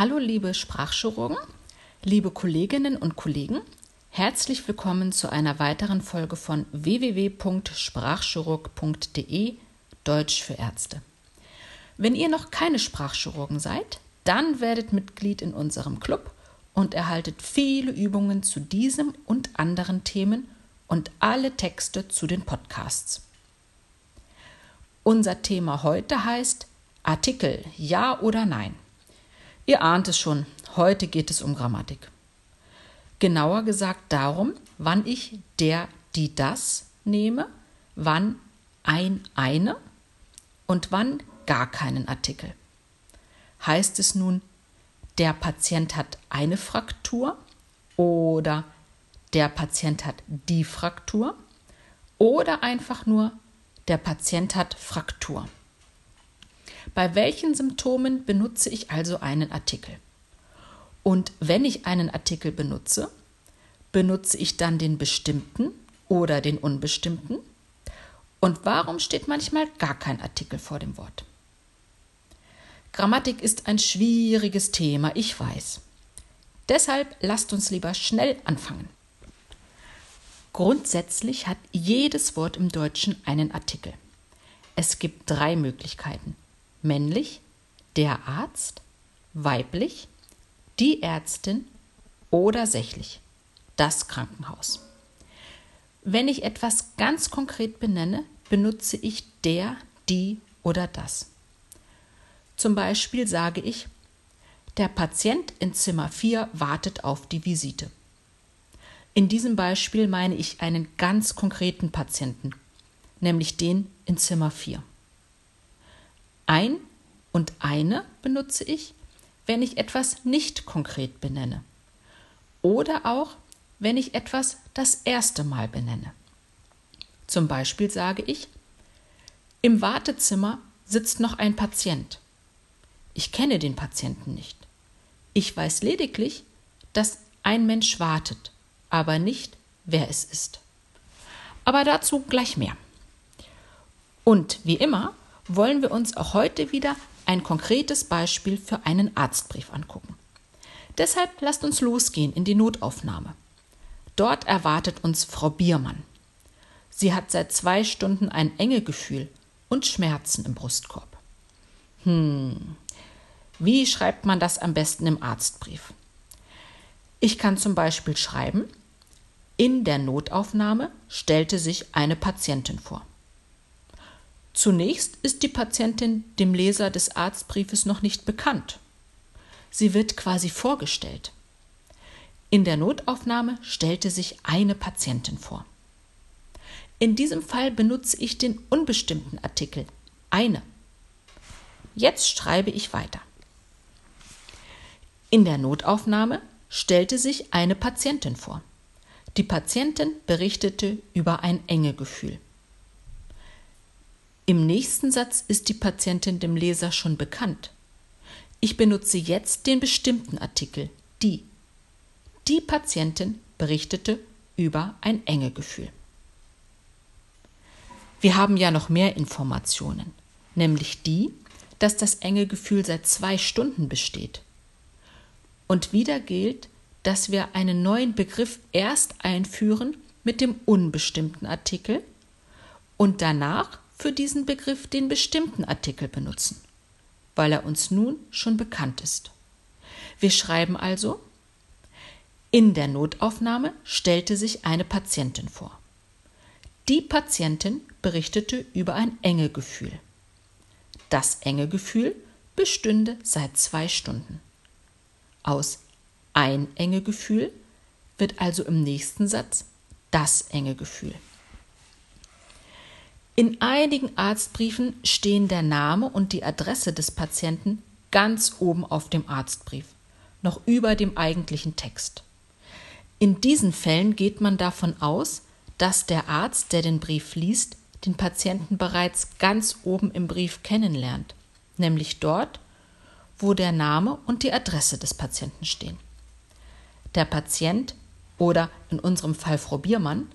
[0.00, 1.36] Hallo liebe Sprachchirurgen,
[2.02, 3.60] liebe Kolleginnen und Kollegen,
[4.08, 9.56] herzlich willkommen zu einer weiteren Folge von www.sprachchirurg.de
[10.04, 11.02] Deutsch für Ärzte.
[11.98, 16.30] Wenn ihr noch keine Sprachchirurgen seid, dann werdet Mitglied in unserem Club
[16.72, 20.48] und erhaltet viele Übungen zu diesem und anderen Themen
[20.88, 23.20] und alle Texte zu den Podcasts.
[25.02, 26.68] Unser Thema heute heißt
[27.02, 28.74] Artikel Ja oder Nein.
[29.70, 32.10] Ihr ahnt es schon, heute geht es um Grammatik.
[33.20, 37.46] Genauer gesagt darum, wann ich der, die, das nehme,
[37.94, 38.34] wann
[38.82, 39.76] ein, eine
[40.66, 42.52] und wann gar keinen Artikel.
[43.64, 44.42] Heißt es nun,
[45.18, 47.38] der Patient hat eine Fraktur
[47.96, 48.64] oder
[49.34, 51.36] der Patient hat die Fraktur
[52.18, 53.30] oder einfach nur
[53.86, 55.48] der Patient hat Fraktur.
[56.94, 59.96] Bei welchen Symptomen benutze ich also einen Artikel?
[61.02, 63.10] Und wenn ich einen Artikel benutze,
[63.92, 65.70] benutze ich dann den bestimmten
[66.08, 67.38] oder den unbestimmten?
[68.40, 71.24] Und warum steht manchmal gar kein Artikel vor dem Wort?
[72.92, 75.80] Grammatik ist ein schwieriges Thema, ich weiß.
[76.68, 78.88] Deshalb lasst uns lieber schnell anfangen.
[80.52, 83.92] Grundsätzlich hat jedes Wort im Deutschen einen Artikel.
[84.74, 86.36] Es gibt drei Möglichkeiten
[86.82, 87.40] männlich,
[87.96, 88.82] der Arzt,
[89.34, 90.08] weiblich,
[90.78, 91.64] die Ärztin
[92.30, 93.20] oder sächlich,
[93.76, 94.80] das Krankenhaus.
[96.02, 99.76] Wenn ich etwas ganz konkret benenne, benutze ich der,
[100.08, 101.26] die oder das.
[102.56, 103.86] Zum Beispiel sage ich,
[104.76, 107.90] der Patient in Zimmer 4 wartet auf die Visite.
[109.12, 112.52] In diesem Beispiel meine ich einen ganz konkreten Patienten,
[113.20, 114.82] nämlich den in Zimmer 4.
[116.50, 116.78] Ein
[117.30, 118.92] und eine benutze ich,
[119.46, 121.62] wenn ich etwas nicht konkret benenne.
[122.60, 123.36] Oder auch,
[123.78, 126.12] wenn ich etwas das erste Mal benenne.
[127.28, 128.48] Zum Beispiel sage ich,
[129.62, 132.18] im Wartezimmer sitzt noch ein Patient.
[133.14, 134.56] Ich kenne den Patienten nicht.
[135.34, 136.42] Ich weiß lediglich,
[136.92, 138.50] dass ein Mensch wartet,
[138.88, 140.58] aber nicht, wer es ist.
[141.64, 142.76] Aber dazu gleich mehr.
[144.24, 145.14] Und wie immer
[145.56, 146.96] wollen wir uns auch heute wieder
[147.26, 150.14] ein konkretes Beispiel für einen Arztbrief angucken.
[150.98, 153.34] Deshalb lasst uns losgehen in die Notaufnahme.
[154.16, 156.02] Dort erwartet uns Frau Biermann.
[156.90, 159.28] Sie hat seit zwei Stunden ein enge Gefühl
[159.68, 161.08] und Schmerzen im Brustkorb.
[162.04, 162.76] Hm,
[163.58, 165.92] wie schreibt man das am besten im Arztbrief?
[167.20, 168.64] Ich kann zum Beispiel schreiben,
[169.56, 173.04] in der Notaufnahme stellte sich eine Patientin vor.
[174.60, 178.78] Zunächst ist die Patientin dem Leser des Arztbriefes noch nicht bekannt.
[179.70, 181.32] Sie wird quasi vorgestellt.
[182.50, 185.64] In der Notaufnahme stellte sich eine Patientin vor.
[186.98, 189.86] In diesem Fall benutze ich den unbestimmten Artikel
[190.28, 190.60] eine.
[191.94, 193.22] Jetzt schreibe ich weiter.
[195.30, 198.60] In der Notaufnahme stellte sich eine Patientin vor.
[199.38, 202.38] Die Patientin berichtete über ein enge Gefühl.
[204.50, 207.70] Im nächsten Satz ist die Patientin dem Leser schon bekannt.
[208.58, 210.90] Ich benutze jetzt den bestimmten Artikel
[211.22, 211.44] die.
[212.48, 214.18] Die Patientin berichtete
[214.56, 215.88] über ein enge Gefühl.
[218.20, 220.12] Wir haben ja noch mehr Informationen,
[220.56, 221.30] nämlich die,
[221.78, 224.42] dass das enge Gefühl seit zwei Stunden besteht.
[225.68, 226.68] Und wieder gilt,
[227.04, 232.02] dass wir einen neuen Begriff erst einführen mit dem unbestimmten Artikel
[232.96, 236.58] und danach für diesen Begriff den bestimmten Artikel benutzen,
[237.36, 239.30] weil er uns nun schon bekannt ist.
[240.18, 241.20] Wir schreiben also,
[242.50, 245.78] in der Notaufnahme stellte sich eine Patientin vor.
[246.88, 249.92] Die Patientin berichtete über ein enge Gefühl.
[251.10, 252.16] Das enge Gefühl
[252.56, 254.40] bestünde seit zwei Stunden.
[255.42, 255.80] Aus
[256.32, 257.52] ein enge Gefühl
[258.16, 259.66] wird also im nächsten Satz
[260.10, 261.14] das enge Gefühl.
[263.40, 269.26] In einigen Arztbriefen stehen der Name und die Adresse des Patienten ganz oben auf dem
[269.30, 269.86] Arztbrief,
[270.42, 272.22] noch über dem eigentlichen Text.
[273.18, 275.40] In diesen Fällen geht man davon aus,
[275.78, 281.34] dass der Arzt, der den Brief liest, den Patienten bereits ganz oben im Brief kennenlernt,
[281.78, 282.60] nämlich dort,
[283.38, 285.96] wo der Name und die Adresse des Patienten stehen.
[287.14, 287.94] Der Patient
[288.36, 290.28] oder in unserem Fall Frau Biermann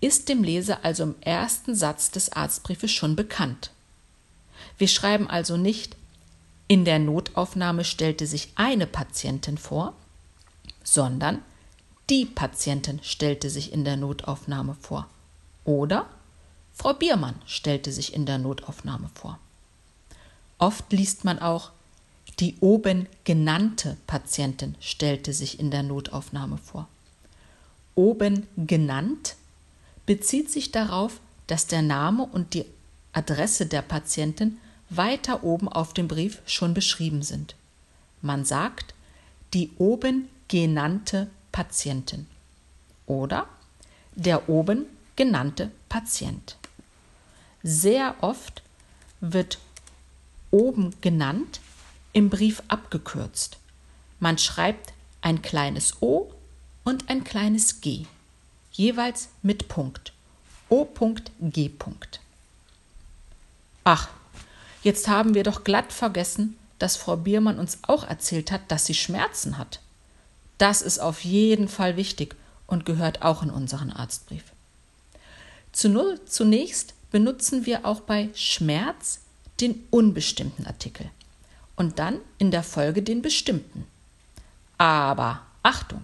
[0.00, 3.70] ist dem Leser also im ersten Satz des Arztbriefes schon bekannt.
[4.78, 5.96] Wir schreiben also nicht
[6.68, 9.94] In der Notaufnahme stellte sich eine Patientin vor,
[10.82, 11.42] sondern
[12.10, 15.06] die Patientin stellte sich in der Notaufnahme vor.
[15.64, 16.06] Oder
[16.74, 19.38] Frau Biermann stellte sich in der Notaufnahme vor.
[20.58, 21.70] Oft liest man auch,
[22.40, 26.88] die oben genannte Patientin stellte sich in der Notaufnahme vor.
[27.94, 29.36] Oben genannt
[30.06, 32.64] bezieht sich darauf, dass der Name und die
[33.12, 34.58] Adresse der Patientin
[34.90, 37.54] weiter oben auf dem Brief schon beschrieben sind.
[38.22, 38.94] Man sagt
[39.52, 42.26] die oben genannte Patientin
[43.06, 43.46] oder
[44.14, 44.86] der oben
[45.16, 46.56] genannte Patient.
[47.62, 48.62] Sehr oft
[49.20, 49.58] wird
[50.50, 51.60] oben genannt
[52.12, 53.58] im Brief abgekürzt.
[54.20, 56.32] Man schreibt ein kleines O
[56.84, 58.06] und ein kleines G,
[58.74, 60.12] jeweils mit Punkt.
[60.68, 61.70] O.G.
[63.84, 64.08] Ach,
[64.82, 68.94] jetzt haben wir doch glatt vergessen, dass Frau Biermann uns auch erzählt hat, dass sie
[68.94, 69.80] Schmerzen hat.
[70.58, 72.36] Das ist auf jeden Fall wichtig
[72.66, 74.44] und gehört auch in unseren Arztbrief.
[75.72, 79.20] Zunächst benutzen wir auch bei Schmerz
[79.60, 81.10] den unbestimmten Artikel
[81.76, 83.86] und dann in der Folge den bestimmten.
[84.78, 86.02] Aber Achtung,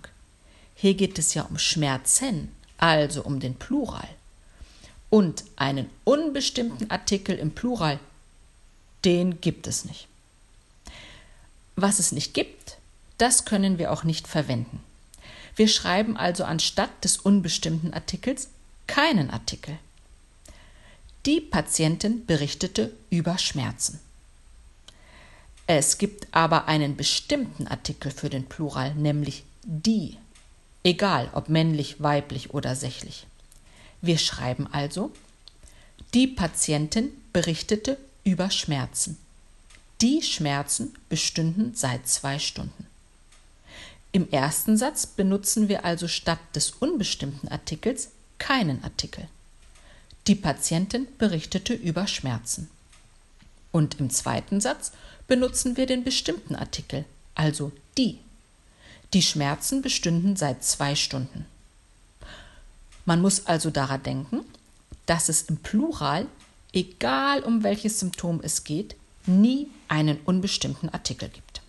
[0.74, 2.50] hier geht es ja um Schmerzen,
[2.80, 4.08] also um den Plural.
[5.08, 7.98] Und einen unbestimmten Artikel im Plural,
[9.04, 10.06] den gibt es nicht.
[11.76, 12.76] Was es nicht gibt,
[13.18, 14.82] das können wir auch nicht verwenden.
[15.56, 18.48] Wir schreiben also anstatt des unbestimmten Artikels
[18.86, 19.78] keinen Artikel.
[21.26, 24.00] Die Patientin berichtete über Schmerzen.
[25.66, 30.16] Es gibt aber einen bestimmten Artikel für den Plural, nämlich die,
[30.82, 33.26] egal ob männlich, weiblich oder sächlich.
[34.00, 35.12] Wir schreiben also,
[36.14, 39.18] die Patientin berichtete über Schmerzen.
[40.00, 42.86] Die Schmerzen bestünden seit zwei Stunden.
[44.12, 49.28] Im ersten Satz benutzen wir also statt des unbestimmten Artikels keinen Artikel.
[50.26, 52.68] Die Patientin berichtete über Schmerzen.
[53.72, 54.92] Und im zweiten Satz
[55.28, 57.04] benutzen wir den bestimmten Artikel,
[57.34, 58.18] also die.
[59.12, 61.46] Die Schmerzen bestünden seit zwei Stunden.
[63.04, 64.40] Man muss also daran denken,
[65.06, 66.26] dass es im Plural,
[66.72, 68.94] egal um welches Symptom es geht,
[69.26, 71.60] nie einen unbestimmten Artikel gibt.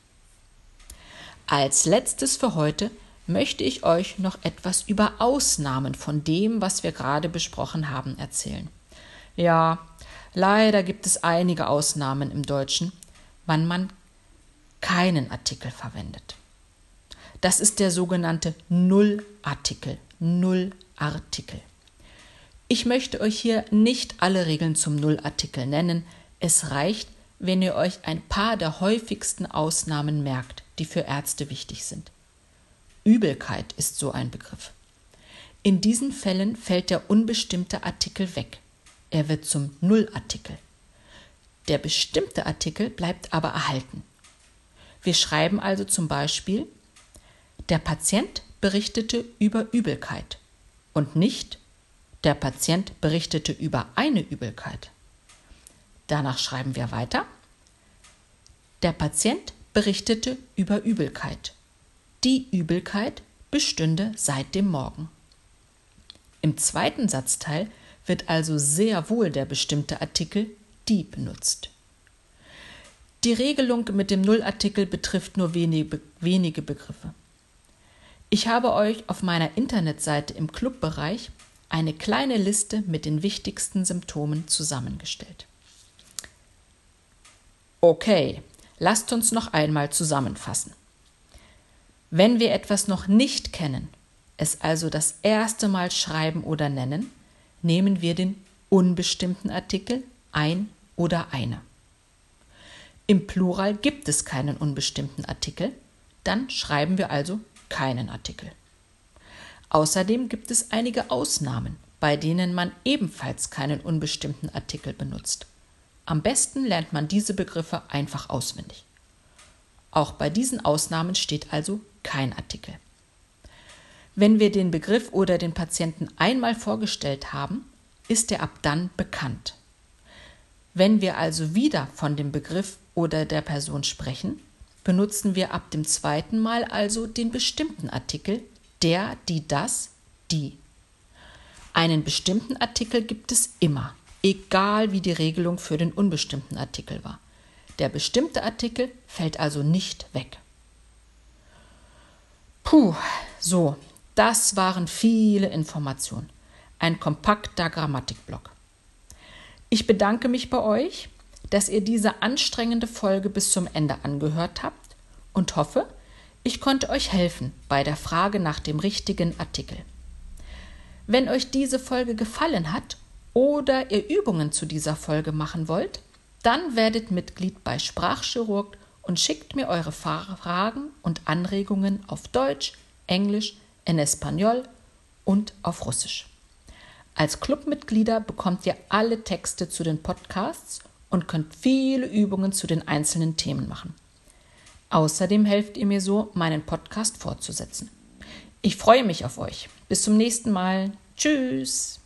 [1.48, 2.92] Als letztes für heute
[3.26, 8.68] möchte ich euch noch etwas über Ausnahmen von dem, was wir gerade besprochen haben, erzählen.
[9.36, 9.80] Ja,
[10.34, 12.92] leider gibt es einige Ausnahmen im Deutschen,
[13.48, 13.92] wann man
[14.82, 16.36] keinen Artikel verwendet.
[17.42, 19.98] Das ist der sogenannte Nullartikel.
[20.20, 21.60] Nullartikel.
[22.68, 26.06] Ich möchte euch hier nicht alle Regeln zum Nullartikel nennen.
[26.40, 27.10] Es reicht,
[27.40, 32.10] wenn ihr euch ein paar der häufigsten Ausnahmen merkt die für Ärzte wichtig sind.
[33.04, 34.72] Übelkeit ist so ein Begriff.
[35.62, 38.58] In diesen Fällen fällt der unbestimmte Artikel weg.
[39.12, 40.58] Er wird zum Nullartikel.
[41.68, 44.02] Der bestimmte Artikel bleibt aber erhalten.
[45.04, 46.66] Wir schreiben also zum Beispiel,
[47.72, 50.40] der Patient berichtete über Übelkeit
[50.92, 51.58] und nicht
[52.26, 54.92] der Patient berichtete über eine Übelkeit.
[56.08, 57.26] Danach schreiben wir weiter.
[58.82, 61.54] Der Patient berichtete über Übelkeit.
[62.26, 65.08] Die Übelkeit bestünde seit dem Morgen.
[66.42, 67.72] Im zweiten Satzteil
[68.06, 70.48] wird also sehr wohl der bestimmte Artikel
[70.90, 71.70] die benutzt.
[73.24, 77.14] Die Regelung mit dem Nullartikel betrifft nur wenige, Begriffe.
[78.32, 81.30] Ich habe euch auf meiner Internetseite im Clubbereich
[81.70, 85.46] eine kleine Liste mit den wichtigsten Symptomen zusammengestellt.
[87.82, 88.42] Okay,
[88.84, 90.74] Lasst uns noch einmal zusammenfassen.
[92.10, 93.90] Wenn wir etwas noch nicht kennen,
[94.38, 97.12] es also das erste Mal schreiben oder nennen,
[97.62, 101.62] nehmen wir den unbestimmten Artikel ein oder eine.
[103.06, 105.72] Im Plural gibt es keinen unbestimmten Artikel,
[106.24, 107.40] dann schreiben wir also
[107.72, 108.52] keinen Artikel.
[109.70, 115.48] Außerdem gibt es einige Ausnahmen, bei denen man ebenfalls keinen unbestimmten Artikel benutzt.
[116.06, 118.84] Am besten lernt man diese Begriffe einfach auswendig.
[119.92, 122.74] Auch bei diesen Ausnahmen steht also kein Artikel.
[124.16, 127.66] Wenn wir den Begriff oder den Patienten einmal vorgestellt haben,
[128.10, 129.56] ist er ab dann bekannt.
[130.74, 134.40] Wenn wir also wieder von dem Begriff oder der Person sprechen,
[134.84, 138.42] benutzen wir ab dem zweiten Mal also den bestimmten Artikel
[138.82, 139.90] der, die, das,
[140.32, 140.58] die.
[141.74, 147.20] Einen bestimmten Artikel gibt es immer egal wie die Regelung für den unbestimmten Artikel war.
[147.80, 150.38] Der bestimmte Artikel fällt also nicht weg.
[152.64, 152.96] Puh,
[153.40, 153.76] so,
[154.16, 156.30] das waren viele Informationen.
[156.80, 158.52] Ein kompakter Grammatikblock.
[159.70, 161.10] Ich bedanke mich bei euch,
[161.52, 164.96] dass ihr diese anstrengende Folge bis zum Ende angehört habt
[165.34, 165.86] und hoffe,
[166.44, 169.78] ich konnte euch helfen bei der Frage nach dem richtigen Artikel.
[171.06, 172.98] Wenn euch diese Folge gefallen hat
[173.34, 176.00] oder ihr Übungen zu dieser Folge machen wollt,
[176.42, 182.74] dann werdet Mitglied bei Sprachchirurg und schickt mir eure Fragen und Anregungen auf Deutsch,
[183.08, 184.64] Englisch, in Espanol
[185.26, 186.28] und auf Russisch.
[187.14, 190.80] Als Clubmitglieder bekommt ihr alle Texte zu den Podcasts
[191.12, 193.94] und könnt viele Übungen zu den einzelnen Themen machen.
[194.90, 197.90] Außerdem helft ihr mir so, meinen Podcast fortzusetzen.
[198.62, 199.70] Ich freue mich auf euch.
[199.88, 200.92] Bis zum nächsten Mal.
[201.16, 202.01] Tschüss.